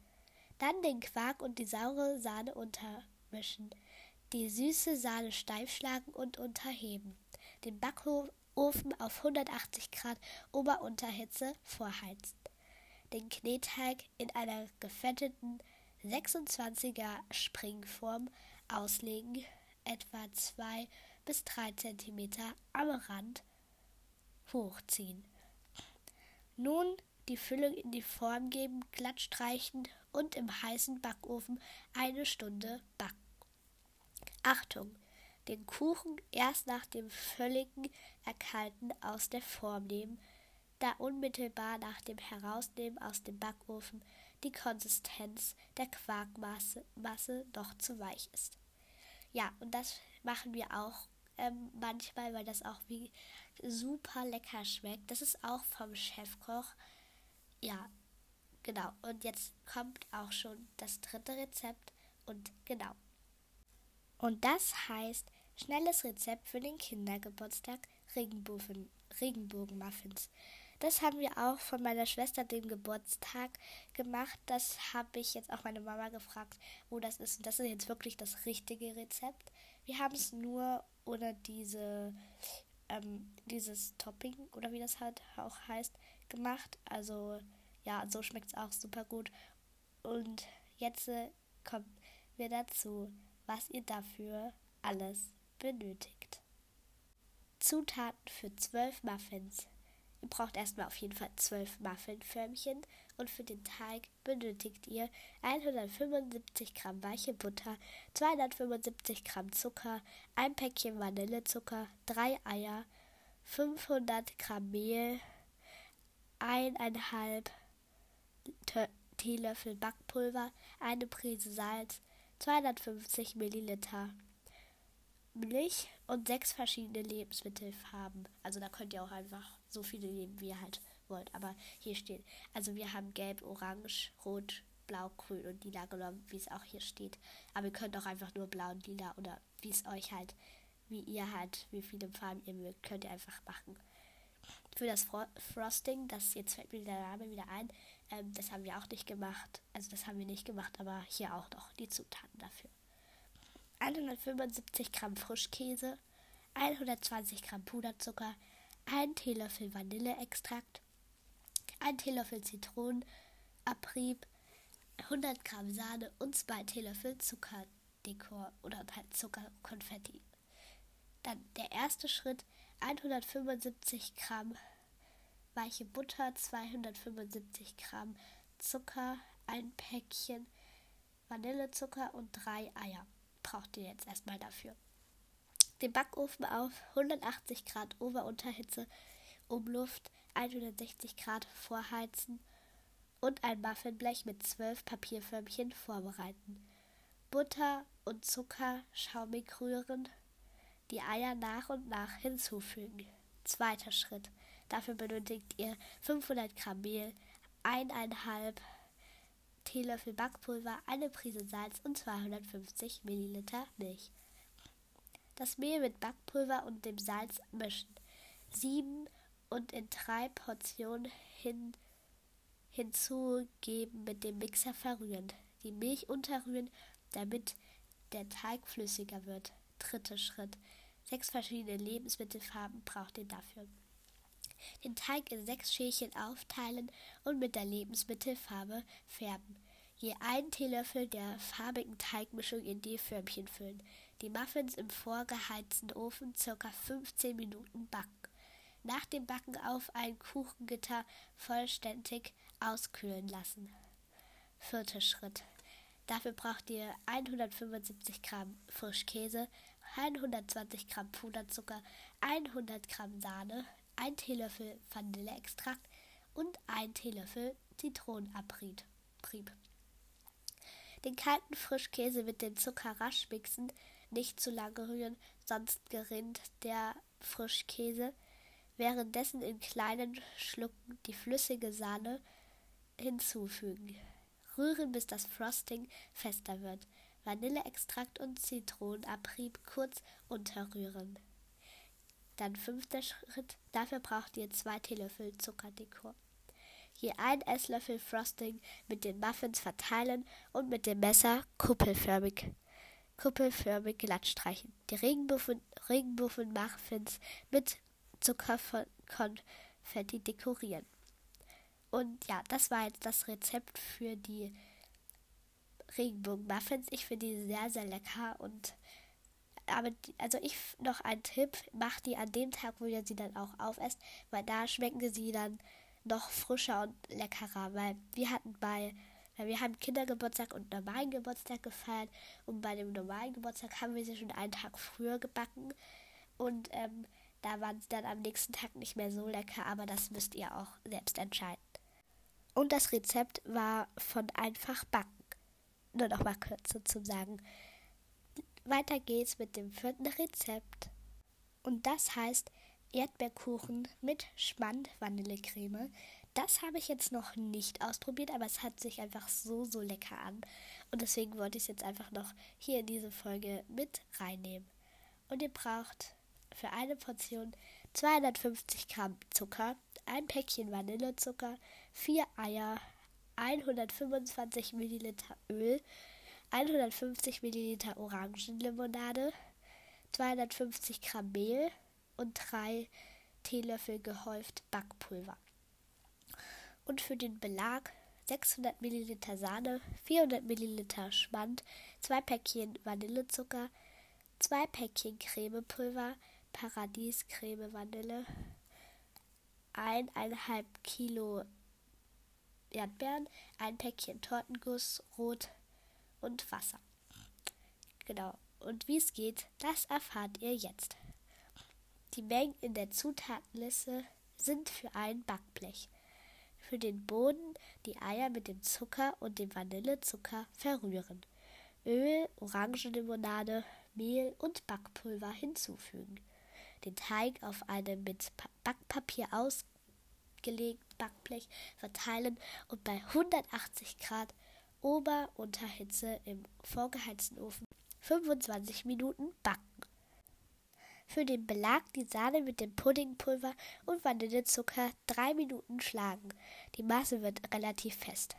Dann 0.58 0.82
den 0.82 0.98
Quark 0.98 1.40
und 1.40 1.60
die 1.60 1.66
saure 1.66 2.18
Sahne 2.20 2.52
untermischen. 2.56 3.70
Die 4.32 4.50
süße 4.50 4.96
Sahne 4.96 5.30
steif 5.30 5.70
schlagen 5.70 6.12
und 6.12 6.36
unterheben. 6.36 7.16
Den 7.64 7.78
Backofen 7.78 8.92
auf 8.98 9.18
180 9.18 9.92
Grad 9.92 10.18
Ober-Unterhitze 10.50 11.54
vorheizen. 11.62 12.36
Den 13.12 13.28
Knetteig 13.28 13.98
in 14.18 14.34
einer 14.34 14.66
gefetteten 14.80 15.62
26er 16.02 17.20
Springform 17.30 18.30
auslegen, 18.66 19.44
etwa 19.84 20.26
2 20.32 20.88
bis 21.24 21.44
3 21.44 21.70
cm 21.70 22.30
am 22.72 22.90
Rand 22.90 23.44
hochziehen. 24.52 25.24
Nun 26.56 26.96
die 27.28 27.36
Füllung 27.36 27.74
in 27.74 27.90
die 27.90 28.02
Form 28.02 28.50
geben, 28.50 28.84
glatt 28.92 29.20
streichen 29.20 29.88
und 30.12 30.36
im 30.36 30.62
heißen 30.62 31.00
Backofen 31.00 31.60
eine 31.94 32.24
Stunde 32.24 32.80
backen. 32.98 33.16
Achtung! 34.42 34.94
Den 35.48 35.64
Kuchen 35.64 36.20
erst 36.32 36.66
nach 36.66 36.86
dem 36.86 37.08
völligen 37.08 37.88
Erkalten 38.24 38.92
aus 39.00 39.28
der 39.28 39.42
Form 39.42 39.86
nehmen, 39.86 40.18
da 40.80 40.90
unmittelbar 40.98 41.78
nach 41.78 42.00
dem 42.00 42.18
Herausnehmen 42.18 42.98
aus 42.98 43.22
dem 43.22 43.38
Backofen 43.38 44.02
die 44.42 44.50
Konsistenz 44.52 45.54
der 45.76 45.86
Quarkmasse 45.86 46.84
Masse 46.96 47.46
noch 47.54 47.76
zu 47.78 47.98
weich 47.98 48.28
ist. 48.32 48.58
Ja, 49.32 49.52
und 49.60 49.72
das 49.72 49.96
machen 50.22 50.52
wir 50.52 50.66
auch 50.72 51.08
ähm, 51.38 51.70
manchmal, 51.74 52.32
weil 52.34 52.44
das 52.44 52.62
auch 52.62 52.80
wie 52.88 53.10
super 53.62 54.24
lecker 54.24 54.64
schmeckt. 54.64 55.10
Das 55.10 55.22
ist 55.22 55.42
auch 55.42 55.64
vom 55.64 55.94
Chefkoch. 55.94 56.66
Ja, 57.62 57.88
genau. 58.62 58.90
Und 59.02 59.24
jetzt 59.24 59.54
kommt 59.66 60.06
auch 60.12 60.32
schon 60.32 60.68
das 60.76 61.00
dritte 61.00 61.32
Rezept 61.32 61.92
und 62.26 62.52
genau. 62.64 62.94
Und 64.18 64.44
das 64.44 64.88
heißt 64.88 65.30
schnelles 65.56 66.04
Rezept 66.04 66.48
für 66.48 66.60
den 66.60 66.78
Kindergeburtstag 66.78 67.80
Regenbogen, 68.14 68.90
Regenbogenmuffins. 69.20 70.30
Das 70.78 71.00
haben 71.00 71.18
wir 71.18 71.30
auch 71.38 71.58
von 71.58 71.82
meiner 71.82 72.04
Schwester 72.04 72.44
den 72.44 72.68
Geburtstag 72.68 73.50
gemacht. 73.94 74.38
Das 74.44 74.92
habe 74.92 75.20
ich 75.20 75.32
jetzt 75.32 75.50
auch 75.50 75.64
meine 75.64 75.80
Mama 75.80 76.10
gefragt, 76.10 76.58
wo 76.90 77.00
das 77.00 77.16
ist. 77.16 77.38
Und 77.38 77.46
das 77.46 77.58
ist 77.58 77.66
jetzt 77.66 77.88
wirklich 77.88 78.18
das 78.18 78.44
richtige 78.44 78.94
Rezept. 78.94 79.52
Wir 79.86 79.98
haben 79.98 80.14
es 80.14 80.32
nur 80.32 80.84
ohne 81.04 81.34
diese, 81.46 82.12
ähm, 82.88 83.32
dieses 83.46 83.96
Topping 83.96 84.36
oder 84.52 84.72
wie 84.72 84.80
das 84.80 85.00
halt 85.00 85.22
auch 85.36 85.56
heißt, 85.68 85.94
gemacht. 86.28 86.78
Also 86.84 87.38
ja, 87.84 88.04
so 88.08 88.22
schmeckt 88.22 88.48
es 88.48 88.54
auch 88.54 88.72
super 88.72 89.04
gut. 89.04 89.30
Und 90.02 90.46
jetzt 90.76 91.08
äh, 91.08 91.30
kommen 91.64 91.96
wir 92.36 92.48
dazu, 92.48 93.12
was 93.46 93.70
ihr 93.70 93.82
dafür 93.82 94.52
alles 94.82 95.32
benötigt. 95.58 96.42
Zutaten 97.60 98.28
für 98.28 98.54
12 98.54 99.04
Muffins. 99.04 99.68
Ihr 100.22 100.28
braucht 100.28 100.56
erstmal 100.56 100.86
auf 100.86 100.96
jeden 100.96 101.14
Fall 101.14 101.30
12 101.36 101.80
Muffinförmchen 101.80 102.82
und 103.16 103.30
für 103.30 103.44
den 103.44 103.62
Teig 103.64 104.08
benötigt 104.24 104.86
ihr 104.86 105.08
175 105.42 106.74
Gramm 106.74 107.02
weiche 107.02 107.34
Butter, 107.34 107.76
275 108.14 109.24
Gramm 109.24 109.52
Zucker, 109.52 110.02
ein 110.34 110.54
Päckchen 110.54 110.98
Vanillezucker, 110.98 111.88
3 112.06 112.38
Eier, 112.44 112.84
500 113.44 114.38
Gramm 114.38 114.70
Mehl, 114.70 115.20
1,5 116.40 117.48
Teelöffel 119.16 119.74
Backpulver, 119.74 120.52
eine 120.78 121.06
Prise 121.06 121.52
Salz, 121.52 122.00
250 122.38 123.36
Milliliter 123.36 124.10
Milch 125.32 125.88
und 126.06 126.28
sechs 126.28 126.52
verschiedene 126.52 127.02
Lebensmittelfarben. 127.02 128.28
Also 128.42 128.60
da 128.60 128.68
könnt 128.68 128.94
ihr 128.94 129.02
auch 129.02 129.10
einfach 129.10 129.44
so 129.68 129.82
viele 129.82 130.10
nehmen, 130.10 130.38
wie 130.40 130.48
ihr 130.48 130.60
halt 130.60 130.80
wollt. 131.08 131.34
Aber 131.34 131.54
hier 131.78 131.94
steht, 131.94 132.24
also 132.54 132.74
wir 132.74 132.92
haben 132.92 133.14
gelb, 133.14 133.42
orange, 133.42 134.12
rot, 134.24 134.62
blau, 134.86 135.10
grün 135.16 135.46
und 135.46 135.64
lila 135.64 135.86
genommen, 135.86 136.24
wie 136.28 136.36
es 136.36 136.48
auch 136.48 136.62
hier 136.64 136.80
steht. 136.80 137.18
Aber 137.54 137.66
ihr 137.66 137.72
könnt 137.72 137.96
auch 137.96 138.06
einfach 138.06 138.34
nur 138.34 138.46
blau 138.46 138.70
und 138.70 138.86
lila 138.86 139.14
oder 139.16 139.40
wie 139.60 139.70
es 139.70 139.86
euch 139.86 140.12
halt, 140.12 140.34
wie 140.88 141.00
ihr 141.00 141.32
halt, 141.32 141.66
wie 141.70 141.82
viele 141.82 142.08
Farben 142.10 142.42
ihr 142.46 142.54
mögt, 142.54 142.82
könnt 142.82 143.04
ihr 143.04 143.10
einfach 143.10 143.44
machen. 143.44 143.76
Für 144.76 144.86
das 144.86 145.04
Fro 145.04 145.24
Frosting, 145.54 146.06
das 146.06 146.34
jetzt 146.34 146.54
fällt 146.54 146.72
mir 146.72 146.84
der 146.84 147.00
Name 147.00 147.28
wieder 147.28 147.48
ein, 147.48 147.68
ähm, 148.10 148.32
das 148.34 148.52
haben 148.52 148.62
wir 148.62 148.78
auch 148.78 148.88
nicht 148.88 149.06
gemacht. 149.06 149.60
Also 149.72 149.90
das 149.90 150.06
haben 150.06 150.18
wir 150.18 150.26
nicht 150.26 150.44
gemacht, 150.44 150.78
aber 150.78 151.02
hier 151.08 151.34
auch 151.34 151.50
noch 151.50 151.72
die 151.72 151.88
Zutaten 151.88 152.38
dafür. 152.38 152.70
175 153.78 154.92
Gramm 154.92 155.16
Frischkäse, 155.16 155.98
120 156.54 157.42
Gramm 157.42 157.64
Puderzucker, 157.64 158.34
1 158.86 159.16
Teelöffel 159.16 159.74
Vanilleextrakt, 159.74 160.80
1 161.80 162.04
Teelöffel 162.04 162.40
Zitronenabrieb, 162.40 164.26
100 164.98 165.44
Gramm 165.44 165.72
Sahne 165.72 166.12
und 166.20 166.36
2 166.36 166.62
Teelöffel 166.64 167.18
Zuckerdekor 167.18 168.52
oder 168.62 168.78
halt 168.94 169.12
Zuckerkonfetti. 169.12 170.22
Dann 171.24 171.44
der 171.56 171.72
erste 171.72 172.08
Schritt, 172.08 172.44
175 172.80 174.14
Gramm 174.14 174.56
weiche 175.54 175.84
Butter, 175.84 176.32
275 176.34 177.76
Gramm 177.76 178.14
Zucker, 178.58 179.16
ein 179.46 179.72
Päckchen 179.72 180.46
Vanillezucker 181.28 182.14
und 182.14 182.30
drei 182.32 182.70
Eier 182.76 183.04
braucht 183.42 183.76
ihr 183.76 183.84
jetzt 183.84 184.06
erstmal 184.06 184.38
dafür. 184.38 184.76
Den 185.82 185.92
Backofen 185.92 186.44
auf 186.44 186.72
180 186.94 187.64
Grad 187.66 187.96
Ober-Unterhitze, 187.98 188.86
Umluft 189.48 190.10
160 190.34 191.16
Grad 191.16 191.44
vorheizen 191.54 192.40
und 193.20 193.44
ein 193.44 193.60
Muffinblech 193.60 194.24
mit 194.24 194.42
12 194.42 194.84
Papierförmchen 194.84 195.72
vorbereiten. 195.72 196.66
Butter 197.30 197.84
und 198.04 198.24
Zucker 198.24 198.82
schaumig 198.92 199.60
rühren, 199.60 200.08
die 200.90 201.00
Eier 201.00 201.34
nach 201.34 201.68
und 201.68 201.88
nach 201.88 202.12
hinzufügen. 202.16 203.06
Zweiter 203.44 203.92
Schritt. 203.92 204.30
Dafür 204.68 204.94
benötigt 204.94 205.54
ihr 205.58 205.76
500 206.00 206.56
Gramm 206.56 206.80
Mehl, 206.80 207.12
1,5 207.62 208.54
Teelöffel 209.64 210.12
Backpulver, 210.12 210.78
eine 210.86 211.10
Prise 211.10 211.44
Salz 211.46 211.80
und 211.84 211.98
250 211.98 213.04
Milliliter 213.04 213.66
Milch. 213.76 214.10
Das 215.36 215.58
Mehl 215.58 215.80
mit 215.80 216.00
Backpulver 216.00 216.64
und 216.64 216.86
dem 216.86 216.96
Salz 216.98 217.40
mischen. 217.52 217.94
Sieben 218.54 219.06
und 219.50 219.70
in 219.72 219.88
drei 219.90 220.30
Portionen 220.30 221.12
hin, 221.36 221.76
hinzugeben, 222.70 224.04
mit 224.04 224.24
dem 224.24 224.38
Mixer 224.38 224.72
verrühren. 224.72 225.30
Die 225.62 225.72
Milch 225.72 226.08
unterrühren, 226.08 226.70
damit 227.12 227.54
der 228.12 228.26
Teig 228.30 228.66
flüssiger 228.66 229.26
wird. 229.26 229.52
Dritter 229.78 230.16
Schritt. 230.16 230.56
Sechs 231.04 231.30
verschiedene 231.30 231.76
Lebensmittelfarben 231.76 232.82
braucht 232.84 233.18
ihr 233.18 233.26
dafür. 233.26 233.66
Den 234.84 234.96
Teig 234.96 235.30
in 235.30 235.44
sechs 235.44 235.74
Schälchen 235.74 236.16
aufteilen 236.16 236.90
und 237.24 237.38
mit 237.38 237.54
der 237.56 237.66
Lebensmittelfarbe 237.66 238.82
färben. 239.06 239.56
Je 239.98 240.14
einen 240.20 240.50
Teelöffel 240.50 241.06
der 241.06 241.38
farbigen 241.38 241.98
Teigmischung 241.98 242.64
in 242.64 242.80
die 242.80 242.98
Förmchen 242.98 243.48
füllen. 243.48 243.82
Die 244.22 244.30
Muffins 244.30 244.74
im 244.76 244.88
vorgeheizten 244.88 245.92
Ofen 245.92 246.34
ca. 246.34 246.70
15 246.70 247.36
Minuten 247.36 247.86
backen. 247.88 248.08
Nach 248.82 249.04
dem 249.04 249.26
Backen 249.26 249.56
auf 249.58 249.94
ein 249.94 250.18
Kuchengitter 250.18 251.04
vollständig 251.36 252.32
auskühlen 252.58 253.28
lassen. 253.28 253.74
Vierter 254.58 255.02
Schritt. 255.02 255.44
Dafür 256.06 256.32
braucht 256.32 256.70
ihr 256.70 256.94
175 257.04 258.22
Gramm 258.22 258.56
Frischkäse, 258.68 259.48
120 259.96 260.88
Gramm 260.88 261.12
Puderzucker, 261.12 261.82
100 262.20 262.88
Gramm 262.88 263.20
Sahne, 263.20 263.66
1 263.96 264.16
Teelöffel 264.16 264.80
Vanilleextrakt 264.94 265.86
und 266.32 266.58
1 266.68 266.94
Teelöffel 266.94 267.54
Zitronenabrieb. 267.76 268.82
Den 271.04 271.16
kalten 271.16 271.54
Frischkäse 271.54 272.22
mit 272.22 272.40
dem 272.40 272.56
Zucker 272.56 272.98
rasch 273.00 273.28
mixen, 273.30 273.70
nicht 274.10 274.40
zu 274.40 274.50
lange 274.50 274.88
rühren, 274.88 275.16
sonst 275.44 275.88
gerinnt 275.90 276.40
der 276.62 276.94
Frischkäse. 277.20 278.14
Währenddessen 278.76 279.42
in 279.42 279.58
kleinen 279.58 280.20
Schlucken 280.36 280.98
die 281.06 281.14
flüssige 281.14 281.72
Sahne 281.72 282.20
hinzufügen. 283.00 283.96
Rühren, 284.58 284.92
bis 284.92 285.06
das 285.06 285.26
Frosting 285.26 285.88
fester 286.12 286.60
wird. 286.60 286.86
Vanilleextrakt 287.24 288.20
und 288.20 288.38
Zitronenabrieb 288.38 289.58
kurz 289.66 290.02
unterrühren. 290.28 291.18
Dann 292.36 292.54
fünfter 292.54 293.02
Schritt. 293.02 293.56
Dafür 293.72 294.00
braucht 294.00 294.36
ihr 294.36 294.50
zwei 294.50 294.78
Teelöffel 294.78 295.36
Zuckerdekor. 295.38 296.14
Je 296.98 297.12
ein 297.18 297.42
Esslöffel 297.42 297.98
Frosting 297.98 298.60
mit 298.88 299.04
den 299.04 299.18
Muffins 299.18 299.60
verteilen 299.60 300.26
und 300.52 300.68
mit 300.68 300.86
dem 300.86 301.00
Messer 301.00 301.44
kuppelförmig, 301.58 302.50
kuppelförmig 303.16 303.98
glatt 303.98 304.26
streichen. 304.26 304.72
Die 304.90 304.96
Regenbogen-Muffins 304.96 307.20
mit 307.50 307.78
Zuckerkonfetti 308.20 310.20
dekorieren. 310.20 310.86
Und 311.90 312.26
ja, 312.28 312.42
das 312.48 312.70
war 312.70 312.86
jetzt 312.86 313.04
das 313.06 313.26
Rezept 313.28 313.78
für 313.78 314.16
die 314.16 314.54
Regenbogen-Muffins. 315.96 316.88
Ich 316.90 317.06
finde 317.06 317.26
die 317.26 317.46
sehr, 317.46 317.70
sehr 317.70 317.84
lecker 317.84 318.34
und 318.38 318.74
aber 319.68 319.90
die, 319.90 320.14
also 320.18 320.38
ich 320.42 320.56
noch 320.78 321.00
ein 321.00 321.24
Tipp, 321.24 321.56
macht 321.72 322.06
die 322.06 322.16
an 322.16 322.30
dem 322.30 322.52
Tag, 322.52 322.76
wo 322.78 322.86
ihr 322.86 323.04
sie 323.04 323.16
dann 323.16 323.34
auch 323.36 323.58
aufesst, 323.58 323.98
weil 324.30 324.44
da 324.44 324.68
schmecken 324.68 325.12
sie 325.12 325.32
dann 325.32 325.58
noch 326.04 326.30
frischer 326.30 326.82
und 326.82 326.94
leckerer, 327.08 327.74
weil 327.74 327.96
wir 328.14 328.30
hatten 328.30 328.56
bei 328.60 328.94
weil 329.36 329.48
wir 329.48 329.60
haben 329.60 329.78
Kindergeburtstag 329.78 330.54
und 330.54 330.72
normalen 330.72 331.10
Geburtstag 331.10 331.62
gefeiert 331.62 332.10
und 332.46 332.60
bei 332.60 332.74
dem 332.74 332.92
normalen 332.92 333.32
Geburtstag 333.32 333.80
haben 333.80 333.94
wir 333.94 334.04
sie 334.04 334.16
schon 334.16 334.30
einen 334.30 334.52
Tag 334.52 334.78
früher 334.78 335.18
gebacken 335.18 335.72
und 336.36 336.68
ähm, 336.72 337.06
da 337.42 337.60
waren 337.60 337.80
sie 337.80 337.88
dann 337.88 338.04
am 338.04 338.22
nächsten 338.22 338.52
Tag 338.52 338.74
nicht 338.74 338.96
mehr 338.96 339.10
so 339.10 339.26
lecker, 339.26 339.66
aber 339.66 339.86
das 339.86 340.10
müsst 340.10 340.34
ihr 340.34 340.54
auch 340.56 340.78
selbst 340.84 341.18
entscheiden. 341.18 341.62
Und 342.54 342.72
das 342.72 342.90
Rezept 342.90 343.42
war 343.44 343.88
von 343.98 344.28
einfach 344.30 344.84
backen. 344.86 345.24
Nur 345.92 346.08
noch 346.08 346.24
mal 346.24 346.36
kurz 346.36 346.74
zu 346.84 347.04
sagen. 347.04 347.40
Weiter 348.64 348.98
geht's 348.98 349.38
mit 349.38 349.56
dem 349.56 349.70
vierten 349.70 350.06
Rezept. 350.06 350.90
Und 351.62 351.86
das 351.86 352.16
heißt 352.16 352.50
Erdbeerkuchen 352.92 353.86
mit 354.00 354.26
Schmand-Vanillecreme. 354.34 355.92
Das 356.36 356.60
habe 356.60 356.76
ich 356.76 356.88
jetzt 356.88 357.12
noch 357.12 357.34
nicht 357.34 357.82
ausprobiert, 357.82 358.30
aber 358.30 358.44
es 358.44 358.62
hat 358.62 358.78
sich 358.78 359.00
einfach 359.00 359.26
so, 359.26 359.64
so 359.64 359.80
lecker 359.80 360.18
an. 360.18 360.42
Und 360.90 361.00
deswegen 361.00 361.38
wollte 361.38 361.56
ich 361.56 361.64
es 361.64 361.68
jetzt 361.68 361.82
einfach 361.82 362.10
noch 362.10 362.34
hier 362.58 362.80
in 362.80 362.86
diese 362.86 363.10
Folge 363.10 363.64
mit 363.68 364.02
reinnehmen. 364.20 364.68
Und 365.30 365.40
ihr 365.40 365.48
braucht 365.48 366.14
für 366.54 366.68
eine 366.68 366.94
Portion 366.94 367.54
250 367.94 368.86
Gramm 368.88 369.16
Zucker, 369.30 369.76
ein 370.04 370.26
Päckchen 370.26 370.70
Vanillezucker, 370.70 371.56
4 371.94 372.26
Eier, 372.36 372.76
125 373.36 374.74
Milliliter 374.74 375.38
Öl, 375.48 375.80
150 376.50 377.40
Milliliter 377.40 377.96
Orangenlimonade, 377.96 379.32
250 380.12 381.00
Gramm 381.00 381.32
Mehl 381.32 381.70
und 382.18 382.38
3 382.50 382.86
Teelöffel 383.42 384.00
gehäuft 384.00 384.70
Backpulver. 384.70 385.38
Und 386.86 387.00
für 387.00 387.16
den 387.16 387.38
Belag 387.38 387.92
600 388.24 388.80
Milliliter 388.80 389.36
Sahne, 389.36 389.80
400 390.04 390.42
Milliliter 390.42 391.12
Schmand, 391.12 391.62
2 392.00 392.20
Päckchen 392.22 392.78
Vanillezucker, 392.84 393.70
2 394.38 394.66
Päckchen 394.66 395.18
Cremepulver, 395.18 396.14
Paradiescreme 396.52 397.72
Vanille, 397.72 398.24
eineinhalb 399.72 400.66
Kilo 400.82 401.44
Erdbeeren, 402.70 403.28
ein 403.58 403.76
Päckchen 403.76 404.20
Tortenguss, 404.20 405.02
Rot 405.18 405.50
und 406.20 406.50
Wasser. 406.50 406.80
Genau. 408.06 408.38
Und 408.60 408.88
wie 408.88 408.96
es 408.96 409.12
geht, 409.12 409.46
das 409.58 409.84
erfahrt 409.86 410.40
ihr 410.40 410.54
jetzt. 410.54 410.96
Die 412.14 412.22
Mengen 412.22 412.54
in 412.60 412.74
der 412.74 412.90
Zutatenliste 412.90 414.04
sind 414.36 414.68
für 414.68 414.94
ein 414.94 415.22
Backblech. 415.24 415.88
Für 416.68 416.78
den 416.78 417.06
Boden 417.06 417.54
die 417.86 417.96
Eier 418.00 418.30
mit 418.30 418.48
dem 418.48 418.62
Zucker 418.62 419.16
und 419.20 419.38
dem 419.38 419.54
Vanillezucker 419.54 420.46
verrühren. 420.52 421.20
Öl, 421.84 422.28
Orangenlimonade, 422.40 423.64
Mehl 423.94 424.34
und 424.38 424.66
Backpulver 424.66 425.30
hinzufügen 425.30 426.20
den 426.86 426.96
Teig 426.96 427.42
auf 427.42 427.68
einem 427.68 428.04
mit 428.04 428.32
Backpapier 428.64 429.28
ausgelegten 429.32 430.86
Backblech 430.98 431.48
verteilen 431.76 432.38
und 432.68 432.82
bei 432.84 433.02
180 433.08 433.98
Grad 433.98 434.34
Ober-Unterhitze 434.82 436.20
im 436.24 436.44
vorgeheizten 436.62 437.38
Ofen 437.38 437.66
25 438.00 438.84
Minuten 438.84 439.32
backen. 439.42 439.62
Für 441.06 441.24
den 441.24 441.46
Belag 441.46 441.82
die 441.94 442.04
Sahne 442.04 442.42
mit 442.42 442.60
dem 442.60 442.74
Puddingpulver 442.74 443.54
und 443.86 444.04
Vanillezucker 444.04 444.90
3 445.06 445.34
Minuten 445.34 445.80
schlagen. 445.80 446.28
Die 446.76 446.82
Masse 446.82 447.22
wird 447.22 447.40
relativ 447.54 447.96
fest. 447.96 448.36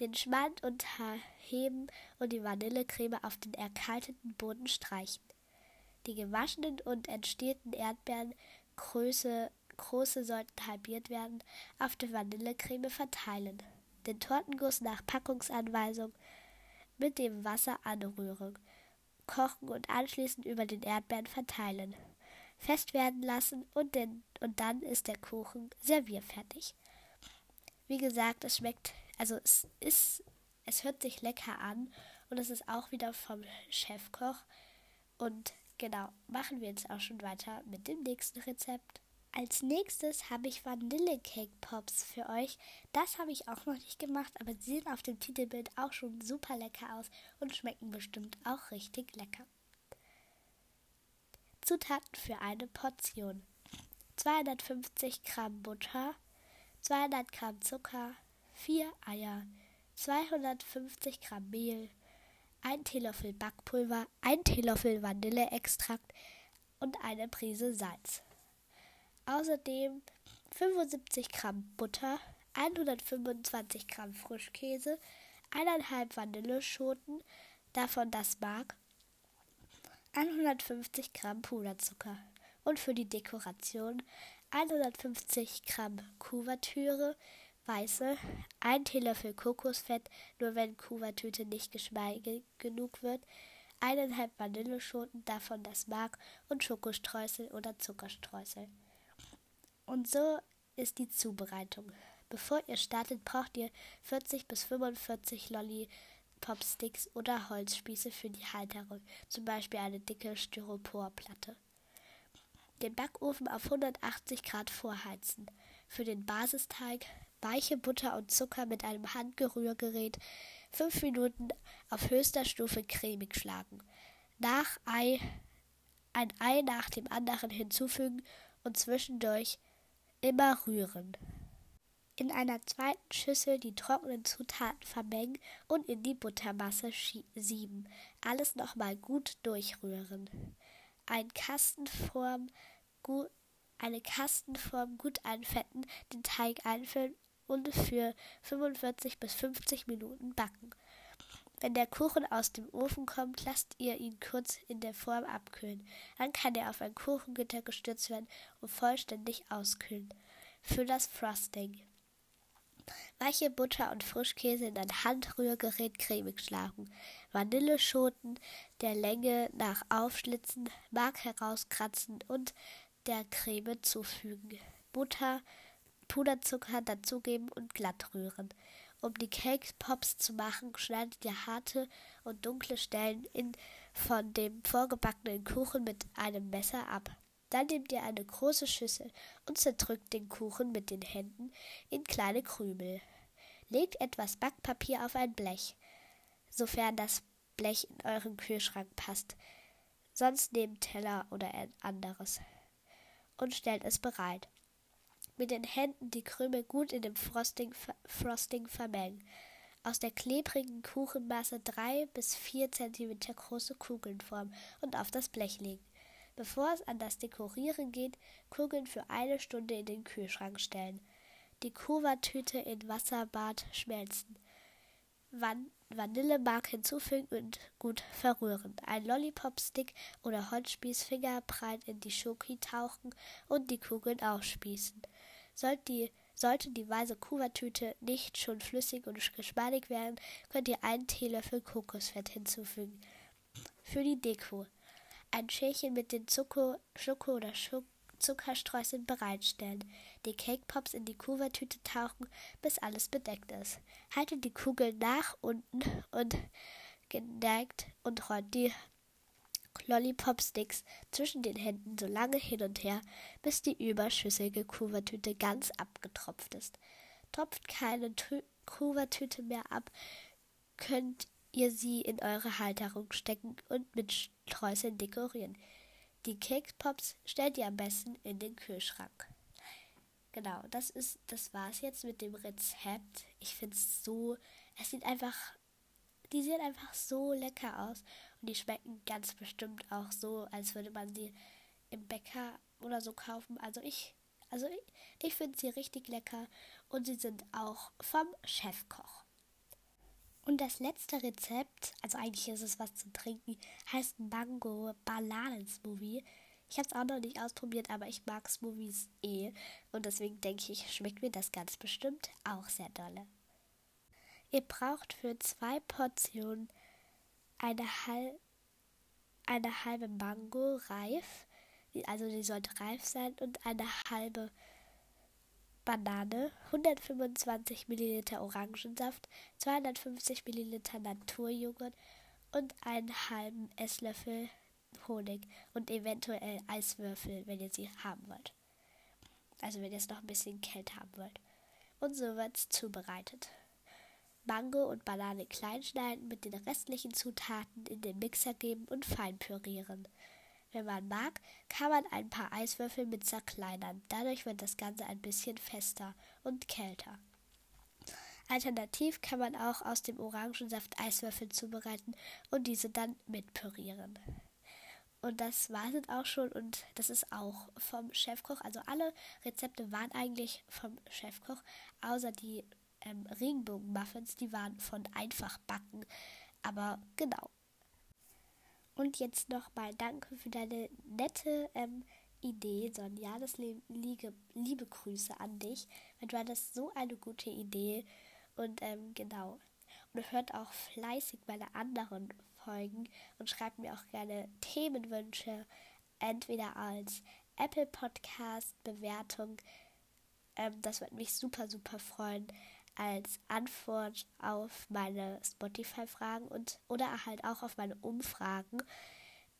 Den 0.00 0.14
Schmand 0.14 0.62
unterheben 0.62 1.88
und 2.18 2.32
die 2.32 2.42
Vanillecreme 2.42 3.22
auf 3.22 3.36
den 3.36 3.54
erkalteten 3.54 4.34
Boden 4.34 4.68
streichen 4.68 5.22
die 6.08 6.14
gewaschenen 6.14 6.80
und 6.80 7.08
entstehenden 7.08 7.72
Erdbeeren, 7.72 8.34
Größe, 8.76 9.50
große 9.76 10.24
sollten 10.24 10.66
halbiert 10.66 11.10
werden, 11.10 11.42
auf 11.78 11.96
der 11.96 12.12
Vanillecreme 12.12 12.90
verteilen. 12.90 13.58
Den 14.06 14.18
Tortenguss 14.18 14.80
nach 14.80 15.04
Packungsanweisung 15.06 16.12
mit 16.96 17.18
dem 17.18 17.44
Wasser 17.44 17.78
anrühren, 17.84 18.58
kochen 19.28 19.68
und 19.68 19.88
anschließend 19.88 20.44
über 20.44 20.66
den 20.66 20.82
Erdbeeren 20.82 21.28
verteilen. 21.28 21.94
Fest 22.58 22.92
werden 22.94 23.22
lassen 23.22 23.64
und, 23.74 23.94
den, 23.94 24.24
und 24.40 24.58
dann 24.58 24.82
ist 24.82 25.06
der 25.06 25.16
Kuchen 25.16 25.70
servierfertig. 25.80 26.74
Wie 27.86 27.98
gesagt, 27.98 28.42
es 28.42 28.56
schmeckt, 28.56 28.92
also 29.16 29.36
es 29.44 29.68
ist, 29.78 30.24
es 30.66 30.82
hört 30.82 31.00
sich 31.00 31.22
lecker 31.22 31.60
an 31.60 31.92
und 32.30 32.38
es 32.38 32.50
ist 32.50 32.68
auch 32.68 32.90
wieder 32.90 33.12
vom 33.12 33.44
Chefkoch 33.70 34.42
und 35.18 35.54
Genau, 35.78 36.08
machen 36.26 36.60
wir 36.60 36.68
jetzt 36.68 36.90
auch 36.90 36.98
schon 36.98 37.22
weiter 37.22 37.62
mit 37.64 37.86
dem 37.86 38.02
nächsten 38.02 38.40
Rezept. 38.40 39.00
Als 39.32 39.62
nächstes 39.62 40.30
habe 40.30 40.48
ich 40.48 40.64
Vanillecake 40.64 41.52
Pops 41.60 42.02
für 42.02 42.28
euch. 42.28 42.58
Das 42.92 43.18
habe 43.18 43.30
ich 43.30 43.46
auch 43.48 43.66
noch 43.66 43.74
nicht 43.74 43.98
gemacht, 43.98 44.32
aber 44.40 44.52
sie 44.54 44.78
sehen 44.78 44.88
auf 44.88 45.02
dem 45.02 45.20
Titelbild 45.20 45.70
auch 45.76 45.92
schon 45.92 46.20
super 46.20 46.56
lecker 46.56 46.96
aus 46.96 47.06
und 47.38 47.54
schmecken 47.54 47.90
bestimmt 47.90 48.38
auch 48.44 48.70
richtig 48.70 49.14
lecker. 49.16 49.46
Zutaten 51.60 52.14
für 52.14 52.38
eine 52.40 52.66
Portion: 52.68 53.46
250 54.16 55.22
Gramm 55.22 55.62
Butter, 55.62 56.14
200 56.80 57.30
Gramm 57.30 57.60
Zucker, 57.60 58.14
4 58.54 58.90
Eier, 59.06 59.46
250 59.94 61.20
Gramm 61.20 61.50
Mehl, 61.50 61.90
ein 62.62 62.82
Teelöffel 62.82 63.34
Backpulver, 63.34 64.06
ein 64.22 64.42
Teelöffel 64.42 65.02
Vanilleextrakt 65.02 66.12
und 66.80 66.96
eine 67.04 67.28
Prise 67.28 67.74
Salz. 67.74 68.22
Außerdem 69.30 70.00
75 70.52 71.28
Gramm 71.28 71.70
Butter, 71.76 72.18
125 72.54 73.86
Gramm 73.86 74.14
Frischkäse, 74.14 74.98
1,5 75.50 76.16
Vanilleschoten, 76.16 77.22
davon 77.74 78.10
das 78.10 78.40
Mark, 78.40 78.74
150 80.14 81.12
Gramm 81.12 81.42
Puderzucker 81.42 82.16
und 82.64 82.78
für 82.78 82.94
die 82.94 83.06
Dekoration 83.06 84.02
150 84.50 85.64
Gramm 85.66 86.00
Kuvertüre, 86.18 87.14
weiße, 87.66 88.16
1 88.60 88.90
Teelöffel 88.90 89.34
Kokosfett, 89.34 90.08
nur 90.38 90.54
wenn 90.54 90.78
Kuvertüte 90.78 91.44
nicht 91.44 91.70
geschmeidig 91.70 92.44
genug 92.56 93.02
wird, 93.02 93.20
1,5 93.80 94.30
Vanilleschoten, 94.38 95.22
davon 95.26 95.62
das 95.62 95.86
Mark 95.86 96.18
und 96.48 96.64
Schokostreusel 96.64 97.48
oder 97.48 97.78
Zuckerstreusel. 97.78 98.68
Und 99.88 100.06
so 100.06 100.38
ist 100.76 100.98
die 100.98 101.08
Zubereitung. 101.08 101.90
Bevor 102.28 102.60
ihr 102.66 102.76
startet, 102.76 103.24
braucht 103.24 103.56
ihr 103.56 103.70
40 104.02 104.46
bis 104.46 104.64
45 104.64 105.48
Lollipop-Sticks 105.48 107.08
oder 107.14 107.48
Holzspieße 107.48 108.10
für 108.10 108.28
die 108.28 108.44
Halterung, 108.44 109.00
zum 109.30 109.46
Beispiel 109.46 109.80
eine 109.80 109.98
dicke 109.98 110.36
Styroporplatte. 110.36 111.56
Den 112.82 112.94
Backofen 112.94 113.48
auf 113.48 113.64
180 113.64 114.42
Grad 114.42 114.68
vorheizen. 114.68 115.46
Für 115.88 116.04
den 116.04 116.26
Basisteig 116.26 117.06
weiche 117.40 117.78
Butter 117.78 118.14
und 118.18 118.30
Zucker 118.30 118.66
mit 118.66 118.84
einem 118.84 119.14
Handgerührgerät 119.14 120.18
5 120.72 121.00
Minuten 121.00 121.48
auf 121.88 122.10
höchster 122.10 122.44
Stufe 122.44 122.84
cremig 122.84 123.36
schlagen. 123.36 123.82
Nach 124.38 124.78
Ei 124.84 125.18
ein 126.12 126.30
Ei 126.40 126.60
nach 126.60 126.90
dem 126.90 127.10
anderen 127.10 127.48
hinzufügen 127.48 128.22
und 128.64 128.76
zwischendurch 128.76 129.58
immer 130.20 130.58
rühren. 130.66 131.16
In 132.16 132.32
einer 132.32 132.60
zweiten 132.66 133.12
Schüssel 133.12 133.58
die 133.60 133.76
trockenen 133.76 134.24
Zutaten 134.24 134.82
vermengen 134.82 135.38
und 135.68 135.88
in 135.88 136.02
die 136.02 136.14
Buttermasse 136.14 136.90
sieben. 137.36 137.88
Alles 138.20 138.56
nochmal 138.56 138.96
gut 138.96 139.36
durchrühren. 139.44 140.28
Ein 141.06 141.28
Kastenform 141.32 142.50
gut, 143.04 143.30
eine 143.78 144.00
Kastenform 144.00 144.98
gut 144.98 145.24
einfetten, 145.24 145.86
den 146.12 146.24
Teig 146.24 146.66
einfüllen 146.66 147.14
und 147.46 147.72
für 147.72 148.14
45 148.42 149.20
bis 149.20 149.34
50 149.34 149.86
Minuten 149.86 150.34
backen. 150.34 150.70
Wenn 151.60 151.74
der 151.74 151.86
Kuchen 151.86 152.24
aus 152.30 152.52
dem 152.52 152.68
Ofen 152.72 153.04
kommt, 153.06 153.44
lasst 153.44 153.74
ihr 153.78 153.98
ihn 153.98 154.18
kurz 154.20 154.58
in 154.68 154.80
der 154.80 154.94
Form 154.94 155.24
abkühlen. 155.24 155.86
Dann 156.16 156.32
kann 156.32 156.54
er 156.54 156.70
auf 156.70 156.80
ein 156.80 156.94
Kuchengitter 156.94 157.62
gestürzt 157.62 158.10
werden 158.10 158.28
und 158.60 158.68
vollständig 158.68 159.44
auskühlen. 159.50 160.12
Für 160.62 160.84
das 160.84 161.06
Frosting. 161.06 161.80
Weiche 163.18 163.50
Butter 163.50 163.90
und 163.90 164.04
Frischkäse 164.04 164.66
in 164.66 164.78
ein 164.78 165.04
Handrührgerät 165.04 165.98
cremig 165.98 166.40
schlagen. 166.40 166.90
Vanilleschoten 167.32 168.38
der 168.80 168.94
Länge 168.94 169.50
nach 169.52 169.82
aufschlitzen, 169.88 170.70
Mark 170.90 171.24
herauskratzen 171.24 172.20
und 172.28 172.54
der 173.06 173.24
Creme 173.24 173.82
zufügen. 173.82 174.58
Butter, 174.92 175.40
Puderzucker 176.06 176.80
dazugeben 176.80 177.50
und 177.50 177.74
glatt 177.74 178.14
rühren. 178.14 178.48
Um 179.00 179.14
die 179.14 179.30
Cake 179.30 179.74
Pops 179.78 180.16
zu 180.18 180.32
machen, 180.32 180.72
schneidet 180.76 181.24
ihr 181.24 181.46
harte 181.46 181.88
und 182.24 182.44
dunkle 182.44 182.76
Stellen 182.76 183.24
in, 183.32 183.52
von 183.92 184.32
dem 184.34 184.62
vorgebackenen 184.64 185.44
Kuchen 185.44 185.84
mit 185.84 186.06
einem 186.14 186.50
Messer 186.50 186.88
ab. 186.88 187.10
Dann 187.50 187.66
nehmt 187.66 187.92
ihr 187.92 188.02
eine 188.02 188.24
große 188.24 188.66
Schüssel 188.66 189.10
und 189.46 189.56
zerdrückt 189.56 190.12
den 190.12 190.28
Kuchen 190.28 190.72
mit 190.72 190.90
den 190.90 191.02
Händen 191.02 191.52
in 191.90 192.04
kleine 192.04 192.42
Krümel. 192.42 193.00
Legt 193.68 194.00
etwas 194.00 194.36
Backpapier 194.36 195.04
auf 195.04 195.14
ein 195.14 195.34
Blech, 195.34 195.76
sofern 196.50 196.96
das 196.96 197.22
Blech 197.56 197.86
in 197.88 197.98
euren 198.04 198.36
Kühlschrank 198.36 198.94
passt. 198.96 199.36
Sonst 200.12 200.52
nehmt 200.52 200.80
Teller 200.80 201.26
oder 201.30 201.54
ein 201.54 201.72
anderes 201.80 202.40
und 203.36 203.54
stellt 203.54 203.84
es 203.84 203.98
bereit. 203.98 204.48
Mit 205.38 205.52
den 205.52 205.62
Händen 205.62 206.10
die 206.10 206.24
Krümel 206.24 206.64
gut 206.64 206.92
in 206.92 207.00
dem 207.00 207.14
Frosting, 207.14 207.72
Frosting 208.04 208.66
vermengen. 208.66 209.22
Aus 209.84 210.00
der 210.00 210.10
klebrigen 210.10 210.82
Kuchenmasse 210.82 211.60
drei 211.60 212.06
bis 212.12 212.34
vier 212.34 212.72
Zentimeter 212.72 213.34
große 213.34 213.76
Kugeln 213.76 214.20
formen 214.20 214.52
und 214.80 214.96
auf 214.96 215.12
das 215.12 215.28
Blech 215.28 215.60
legen. 215.60 215.84
Bevor 216.34 216.72
es 216.74 216.82
an 216.88 216.98
das 216.98 217.18
Dekorieren 217.18 217.92
geht, 217.92 218.18
Kugeln 218.50 218.88
für 218.88 219.08
eine 219.08 219.38
Stunde 219.38 219.74
in 219.74 219.86
den 219.86 220.02
Kühlschrank 220.02 220.58
stellen. 220.60 221.00
Die 221.62 221.72
Kuvertüte 221.72 222.58
in 222.58 222.88
Wasserbad 222.88 223.64
schmelzen. 223.70 224.36
Van 225.30 225.70
Vanillemark 225.90 226.66
hinzufügen 226.66 227.28
und 227.36 227.58
gut 227.78 228.02
verrühren. 228.12 228.74
Ein 228.86 229.04
Lollipop-Stick 229.04 229.94
oder 230.22 230.50
Holzspießfinger 230.50 231.42
breit 231.42 231.84
in 231.84 232.00
die 232.00 232.10
Schoki 232.10 232.58
tauchen 232.58 233.14
und 233.46 233.70
die 233.70 233.78
Kugeln 233.78 234.20
aufspießen. 234.20 235.00
Sollte 235.58 235.82
die, 235.88 236.12
sollte 236.36 236.70
die 236.70 236.88
weiße 236.88 237.16
Kuvertüte 237.16 237.96
nicht 237.98 238.38
schon 238.38 238.60
flüssig 238.60 239.08
und 239.08 239.18
geschmeidig 239.34 239.90
werden, 239.90 240.14
könnt 240.50 240.68
ihr 240.68 240.84
einen 240.84 241.08
Teelöffel 241.08 241.60
Kokosfett 241.60 242.28
hinzufügen. 242.28 243.00
Für 243.82 244.04
die 244.04 244.20
Deko 244.20 244.66
ein 245.32 245.50
Schälchen 245.50 245.94
mit 245.94 246.12
den 246.12 246.28
Zucker, 246.28 246.78
Schoko 246.94 247.32
oder 247.32 247.52
Schoko 247.56 247.88
Zuckerstreuseln 248.20 249.04
bereitstellen, 249.04 249.82
die 250.26 250.36
Cake 250.36 250.62
Pops 250.68 250.94
in 250.94 251.04
die 251.04 251.18
Kuvertüte 251.18 251.82
tauchen, 251.82 252.28
bis 252.62 252.78
alles 252.78 253.08
bedeckt 253.08 253.50
ist. 253.50 253.80
Haltet 254.14 254.44
die 254.44 254.54
Kugel 254.54 254.92
nach 254.92 255.36
unten 255.40 255.82
und 256.12 256.36
geneigt 257.08 257.86
und 258.04 258.30
rollt 258.30 258.54
die 258.54 258.72
Lollipop 259.88 260.42
Sticks 260.42 260.84
zwischen 261.10 261.42
den 261.42 261.56
Händen 261.56 261.96
so 261.98 262.06
lange 262.06 262.36
hin 262.36 262.62
und 262.62 262.84
her, 262.84 263.00
bis 263.42 263.62
die 263.62 263.88
überschüssige 263.88 264.64
Kuvertüte 264.64 265.34
ganz 265.34 265.70
abgetropft 265.78 266.54
ist. 266.54 266.78
Tropft 267.32 267.66
keine 267.68 268.14
Kuvertüte 268.66 269.42
mehr 269.42 269.72
ab, 269.72 269.90
könnt 270.76 271.26
ihr 271.52 271.70
sie 271.70 272.02
in 272.02 272.20
eure 272.22 272.58
Halterung 272.58 273.10
stecken 273.12 273.56
und 273.68 273.96
mit 273.96 274.12
Streuseln 274.12 274.98
dekorieren. 274.98 275.56
Die 276.26 276.38
Kekspops 276.38 277.16
stellt 277.24 277.56
ihr 277.56 277.66
am 277.66 277.76
besten 277.76 278.16
in 278.22 278.38
den 278.38 278.56
Kühlschrank. 278.56 279.28
Genau, 280.32 280.62
das 280.70 280.90
ist, 280.90 281.18
das 281.28 281.54
war's 281.54 281.80
jetzt 281.80 282.04
mit 282.04 282.20
dem 282.20 282.34
Rezept. 282.34 283.24
Ich 283.40 283.54
finde 283.54 283.74
es 283.74 284.04
so, 284.04 284.36
es 284.78 284.90
sieht 284.90 285.04
einfach, 285.06 285.34
die 286.32 286.42
sehen 286.42 286.60
einfach 286.60 286.92
so 286.92 287.32
lecker 287.32 287.88
aus 287.88 288.04
und 288.40 288.48
die 288.48 288.54
schmecken 288.54 289.02
ganz 289.06 289.34
bestimmt 289.34 289.84
auch 289.90 290.12
so, 290.12 290.46
als 290.52 290.74
würde 290.74 290.90
man 290.90 291.14
sie 291.14 291.32
im 291.90 292.06
Bäcker 292.06 292.58
oder 292.80 293.00
so 293.00 293.12
kaufen. 293.12 293.58
Also 293.58 293.80
ich, 293.82 294.14
also 294.50 294.66
ich, 294.66 295.26
ich 295.26 295.34
finde 295.34 295.58
sie 295.58 295.70
richtig 295.70 296.08
lecker 296.08 296.46
und 296.88 297.06
sie 297.06 297.16
sind 297.16 297.44
auch 297.52 297.92
vom 298.00 298.26
Chefkoch. 298.44 299.24
Und 300.46 300.62
das 300.62 300.78
letzte 300.78 301.22
Rezept, 301.22 301.92
also 302.00 302.16
eigentlich 302.16 302.48
ist 302.48 302.62
es 302.62 302.78
was 302.78 302.94
zu 302.94 303.12
trinken, 303.12 303.58
heißt 303.92 304.18
Mango 304.18 304.94
Bananen-Smoothie. 305.04 306.24
Ich 306.70 306.78
habe 306.78 306.88
es 306.88 306.94
auch 306.94 307.04
noch 307.04 307.20
nicht 307.20 307.40
ausprobiert, 307.40 307.90
aber 307.90 308.06
ich 308.06 308.24
mag 308.24 308.48
Smoothies 308.48 309.08
eh. 309.22 309.52
Und 309.92 310.06
deswegen 310.06 310.40
denke 310.40 310.72
ich, 310.72 310.90
schmeckt 310.90 311.20
mir 311.22 311.30
das 311.30 311.52
ganz 311.52 311.76
bestimmt 311.76 312.30
auch 312.44 312.68
sehr 312.68 312.88
dolle. 312.90 313.26
Ihr 314.50 314.62
braucht 314.62 315.12
für 315.12 315.38
zwei 315.38 315.80
Portionen 315.80 316.70
eine, 317.58 318.06
halb, 318.06 318.40
eine 319.46 319.84
halbe 319.84 320.08
Mango 320.08 320.76
reif, 320.88 321.46
also 322.06 322.28
die 322.28 322.42
sollte 322.42 322.78
reif 322.80 323.04
sein, 323.04 323.34
und 323.40 323.64
eine 323.66 323.84
halbe 324.10 324.50
Banane, 325.84 326.52
125 326.66 327.88
ml 327.88 328.38
Orangensaft, 328.38 329.28
250 329.58 330.44
ml 330.44 330.80
Naturjoghurt 331.00 331.94
und 332.52 332.74
einen 332.82 333.12
halben 333.30 333.70
Esslöffel 333.76 334.50
Honig 335.06 335.48
und 335.74 335.90
eventuell 335.90 336.60
Eiswürfel, 336.66 337.46
wenn 337.46 337.60
ihr 337.60 337.70
sie 337.72 337.90
haben 338.02 338.28
wollt. 338.28 338.52
Also 339.60 339.80
wenn 339.80 339.92
ihr 339.92 339.98
es 339.98 340.08
noch 340.08 340.18
ein 340.18 340.26
bisschen 340.26 340.60
kälter 340.60 340.96
haben 340.96 341.16
wollt. 341.16 341.40
Und 342.00 342.14
so 342.14 342.36
wird 342.36 342.56
es 342.56 342.68
zubereitet. 342.68 343.48
Mango 344.48 344.90
und 344.90 345.04
Banane 345.04 345.46
klein 345.46 345.82
schneiden, 345.84 346.26
mit 346.26 346.44
den 346.44 346.54
restlichen 346.54 347.14
Zutaten 347.14 347.86
in 347.86 348.00
den 348.00 348.18
Mixer 348.18 348.54
geben 348.54 348.86
und 348.86 349.04
fein 349.04 349.38
pürieren. 349.38 350.08
Wenn 350.72 350.86
man 350.86 351.06
mag, 351.06 351.40
kann 351.68 351.90
man 351.90 352.04
ein 352.10 352.28
paar 352.28 352.52
Eiswürfel 352.52 353.06
mit 353.06 353.24
zerkleinern. 353.24 354.02
Dadurch 354.08 354.46
wird 354.46 354.60
das 354.60 354.76
Ganze 354.76 355.06
ein 355.06 355.20
bisschen 355.20 355.56
fester 355.58 356.14
und 356.42 356.66
kälter. 356.66 357.18
Alternativ 358.48 359.20
kann 359.20 359.38
man 359.38 359.54
auch 359.54 359.82
aus 359.82 360.02
dem 360.02 360.18
Orangensaft 360.18 360.98
Eiswürfel 360.98 361.50
zubereiten 361.50 362.14
und 362.50 362.66
diese 362.66 362.88
dann 362.88 363.16
mitpürieren. 363.26 364.18
Und 365.20 365.40
das 365.40 365.70
war 365.70 365.92
es 365.92 366.08
auch 366.08 366.24
schon 366.24 366.50
und 366.52 366.86
das 366.94 367.10
ist 367.10 367.30
auch 367.32 367.68
vom 367.76 368.12
Chefkoch. 368.14 368.60
Also 368.62 368.80
alle 368.86 369.12
Rezepte 369.44 369.90
waren 369.92 370.12
eigentlich 370.12 370.64
vom 370.68 370.98
Chefkoch, 371.10 371.62
außer 372.00 372.32
die 372.32 372.64
ähm, 373.02 373.26
Regenbogen-Muffins, 373.40 374.36
die 374.36 374.52
waren 374.52 374.78
von 374.78 375.04
einfach 375.14 375.58
backen. 375.66 376.04
Aber 376.62 377.00
genau. 377.16 377.50
Und 378.94 379.18
jetzt 379.18 379.48
nochmal 379.48 379.94
danke 379.94 380.36
für 380.36 380.50
deine 380.50 380.90
nette 381.04 381.70
ähm, 381.74 382.04
Idee, 382.40 382.92
Sonja. 382.94 383.38
Das 383.38 383.58
liebe, 383.58 384.34
liebe 384.54 384.86
Grüße 384.86 385.38
an 385.38 385.58
dich. 385.58 385.88
Weil 386.18 386.28
du 386.28 386.38
hattest 386.38 386.74
so 386.74 386.92
eine 386.94 387.16
gute 387.16 387.50
Idee. 387.50 388.04
Und 388.56 388.82
ähm, 388.82 389.14
genau. 389.14 389.58
Und 390.12 390.32
hört 390.32 390.54
auch 390.54 390.72
fleißig 390.72 391.40
meine 391.46 391.72
anderen 391.74 392.32
Folgen 392.64 393.08
und 393.38 393.48
schreibt 393.48 393.78
mir 393.78 393.92
auch 393.94 394.08
gerne 394.08 394.48
Themenwünsche, 394.60 395.64
entweder 396.18 396.76
als 396.76 397.22
Apple 397.56 397.86
Podcast 397.86 398.74
Bewertung. 398.82 399.58
Ähm, 400.56 400.80
das 400.82 401.00
würde 401.00 401.14
mich 401.14 401.32
super, 401.32 401.68
super 401.68 401.98
freuen 401.98 402.48
als 402.98 403.38
Antwort 403.48 404.26
auf 404.40 404.86
meine 404.90 405.40
Spotify-Fragen 405.42 406.48
und 406.48 406.80
oder 406.88 407.24
halt 407.24 407.44
auch 407.44 407.62
auf 407.62 407.76
meine 407.76 407.94
Umfragen. 407.96 408.82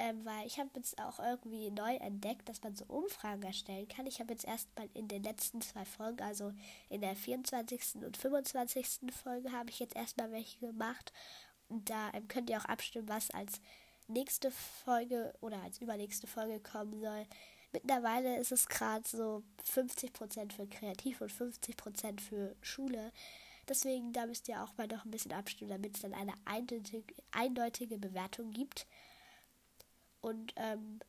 Ähm, 0.00 0.24
weil 0.24 0.46
ich 0.46 0.60
habe 0.60 0.70
jetzt 0.76 1.00
auch 1.00 1.18
irgendwie 1.18 1.70
neu 1.70 1.96
entdeckt, 1.96 2.48
dass 2.48 2.62
man 2.62 2.76
so 2.76 2.84
Umfragen 2.86 3.42
erstellen 3.42 3.88
kann. 3.88 4.06
Ich 4.06 4.20
habe 4.20 4.32
jetzt 4.32 4.44
erst 4.44 4.68
mal 4.76 4.88
in 4.94 5.08
den 5.08 5.24
letzten 5.24 5.60
zwei 5.60 5.84
Folgen, 5.84 6.22
also 6.22 6.52
in 6.88 7.00
der 7.00 7.16
24. 7.16 8.04
und 8.04 8.16
25. 8.16 9.12
Folge, 9.12 9.50
habe 9.50 9.70
ich 9.70 9.80
jetzt 9.80 9.96
erstmal 9.96 10.30
welche 10.30 10.58
gemacht. 10.60 11.12
Und 11.68 11.90
da 11.90 12.10
ähm, 12.14 12.28
könnt 12.28 12.48
ihr 12.48 12.58
auch 12.58 12.64
abstimmen, 12.64 13.08
was 13.08 13.30
als 13.32 13.60
nächste 14.06 14.50
Folge 14.52 15.34
oder 15.40 15.60
als 15.62 15.80
übernächste 15.80 16.26
Folge 16.28 16.60
kommen 16.60 17.00
soll. 17.00 17.26
Mittlerweile 17.72 18.38
ist 18.38 18.52
es 18.52 18.66
gerade 18.68 19.06
so 19.06 19.42
50% 19.70 20.52
für 20.52 20.66
Kreativ 20.66 21.20
und 21.20 21.32
50% 21.32 22.20
für 22.20 22.56
Schule. 22.62 23.12
Deswegen, 23.68 24.12
da 24.12 24.26
müsst 24.26 24.48
ihr 24.48 24.62
auch 24.62 24.76
mal 24.78 24.86
noch 24.86 25.04
ein 25.04 25.10
bisschen 25.10 25.32
abstimmen, 25.32 25.70
damit 25.70 25.96
es 25.96 26.02
dann 26.02 26.14
eine 26.14 26.32
eindeutige, 26.46 27.98
Bewertung 27.98 28.50
gibt. 28.52 28.86
Und 30.20 30.54
ähm, 30.56 31.00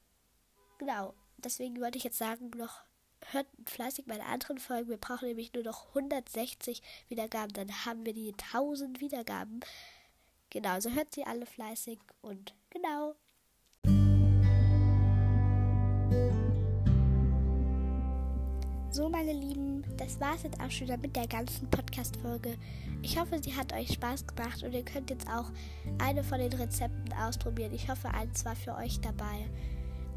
genau, 0.78 1.14
deswegen 1.38 1.80
wollte 1.80 1.98
ich 1.98 2.04
jetzt 2.04 2.18
sagen, 2.18 2.52
noch 2.58 2.84
hört 3.32 3.48
fleißig 3.66 4.08
meine 4.08 4.26
anderen 4.26 4.60
Folgen. 4.60 4.90
Wir 4.90 4.98
brauchen 4.98 5.28
nämlich 5.28 5.54
nur 5.54 5.64
noch 5.64 5.88
160 5.90 6.82
Wiedergaben, 7.08 7.54
dann 7.54 7.86
haben 7.86 8.06
wir 8.06 8.14
die 8.14 8.34
1000 8.34 9.00
Wiedergaben. 9.00 9.62
Genau, 10.50 10.70
also 10.72 10.92
hört 10.92 11.14
sie 11.14 11.26
alle 11.26 11.46
fleißig 11.46 12.00
und 12.22 12.54
genau. 12.70 13.16
So, 19.00 19.08
meine 19.08 19.32
Lieben, 19.32 19.82
das 19.96 20.20
war 20.20 20.36
es 20.36 20.44
jetzt 20.44 20.60
auch 20.60 20.70
schon 20.70 20.88
mit 21.00 21.16
der 21.16 21.26
ganzen 21.26 21.70
Podcast-Folge. 21.70 22.58
Ich 23.02 23.18
hoffe, 23.18 23.42
sie 23.42 23.56
hat 23.56 23.72
euch 23.72 23.94
Spaß 23.94 24.28
gemacht 24.28 24.62
und 24.62 24.74
ihr 24.74 24.84
könnt 24.84 25.10
jetzt 25.10 25.26
auch 25.30 25.46
eine 26.00 26.22
von 26.22 26.38
den 26.38 26.52
Rezepten 26.52 27.14
ausprobieren. 27.14 27.72
Ich 27.74 27.90
hoffe, 27.90 28.10
eins 28.10 28.44
war 28.44 28.58
für 28.58 28.76
euch 28.76 29.00
dabei. 29.00 29.48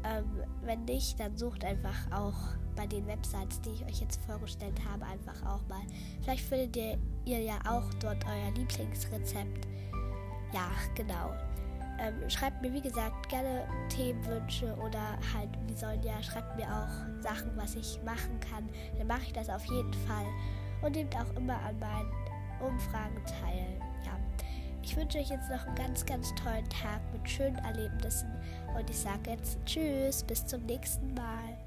Ähm, 0.03 0.25
wenn 0.65 0.83
nicht, 0.83 1.17
dann 1.17 1.37
sucht 1.37 1.63
einfach 1.63 1.95
auch 2.11 2.35
bei 2.75 2.85
den 2.85 3.07
Websites, 3.07 3.61
die 3.61 3.69
ich 3.69 3.85
euch 3.85 4.01
jetzt 4.01 4.19
vorgestellt 4.25 4.77
habe, 4.85 5.05
einfach 5.05 5.41
auch 5.45 5.65
mal. 5.69 5.83
Vielleicht 6.21 6.43
findet 6.43 6.75
ihr, 6.75 6.97
ihr 7.23 7.39
ja 7.39 7.59
auch 7.65 7.85
dort 8.01 8.25
euer 8.25 8.51
Lieblingsrezept. 8.53 9.65
Ja, 10.51 10.69
genau. 10.93 11.31
Ähm, 12.03 12.29
schreibt 12.29 12.61
mir, 12.61 12.73
wie 12.73 12.81
gesagt, 12.81 13.29
gerne 13.29 13.65
Themenwünsche 13.87 14.75
oder 14.75 15.17
halt, 15.33 15.49
wie 15.67 15.73
sollen 15.73 16.03
ja, 16.03 16.21
schreibt 16.21 16.57
mir 16.57 16.67
auch 16.67 17.23
Sachen, 17.23 17.51
was 17.55 17.75
ich 17.75 17.97
machen 18.03 18.37
kann. 18.41 18.69
Dann 18.97 19.07
mache 19.07 19.21
ich 19.27 19.31
das 19.33 19.49
auf 19.49 19.63
jeden 19.65 19.93
Fall. 20.05 20.25
Und 20.81 20.95
nehmt 20.95 21.15
auch 21.15 21.33
immer 21.37 21.57
an 21.61 21.79
meinen 21.79 22.11
Umfragen 22.59 23.23
teil. 23.25 23.79
Ja. 24.05 24.19
Ich 24.81 24.97
wünsche 24.97 25.17
euch 25.17 25.29
jetzt 25.29 25.49
noch 25.49 25.65
einen 25.65 25.75
ganz, 25.75 26.05
ganz 26.05 26.35
tollen 26.35 26.67
Tag 26.67 26.99
mit 27.13 27.29
schönen 27.29 27.55
Erlebnissen. 27.59 28.29
Und 28.77 28.89
ich 28.89 28.97
sage 28.97 29.31
jetzt 29.31 29.57
Tschüss, 29.65 30.23
bis 30.23 30.45
zum 30.45 30.65
nächsten 30.65 31.13
Mal. 31.13 31.57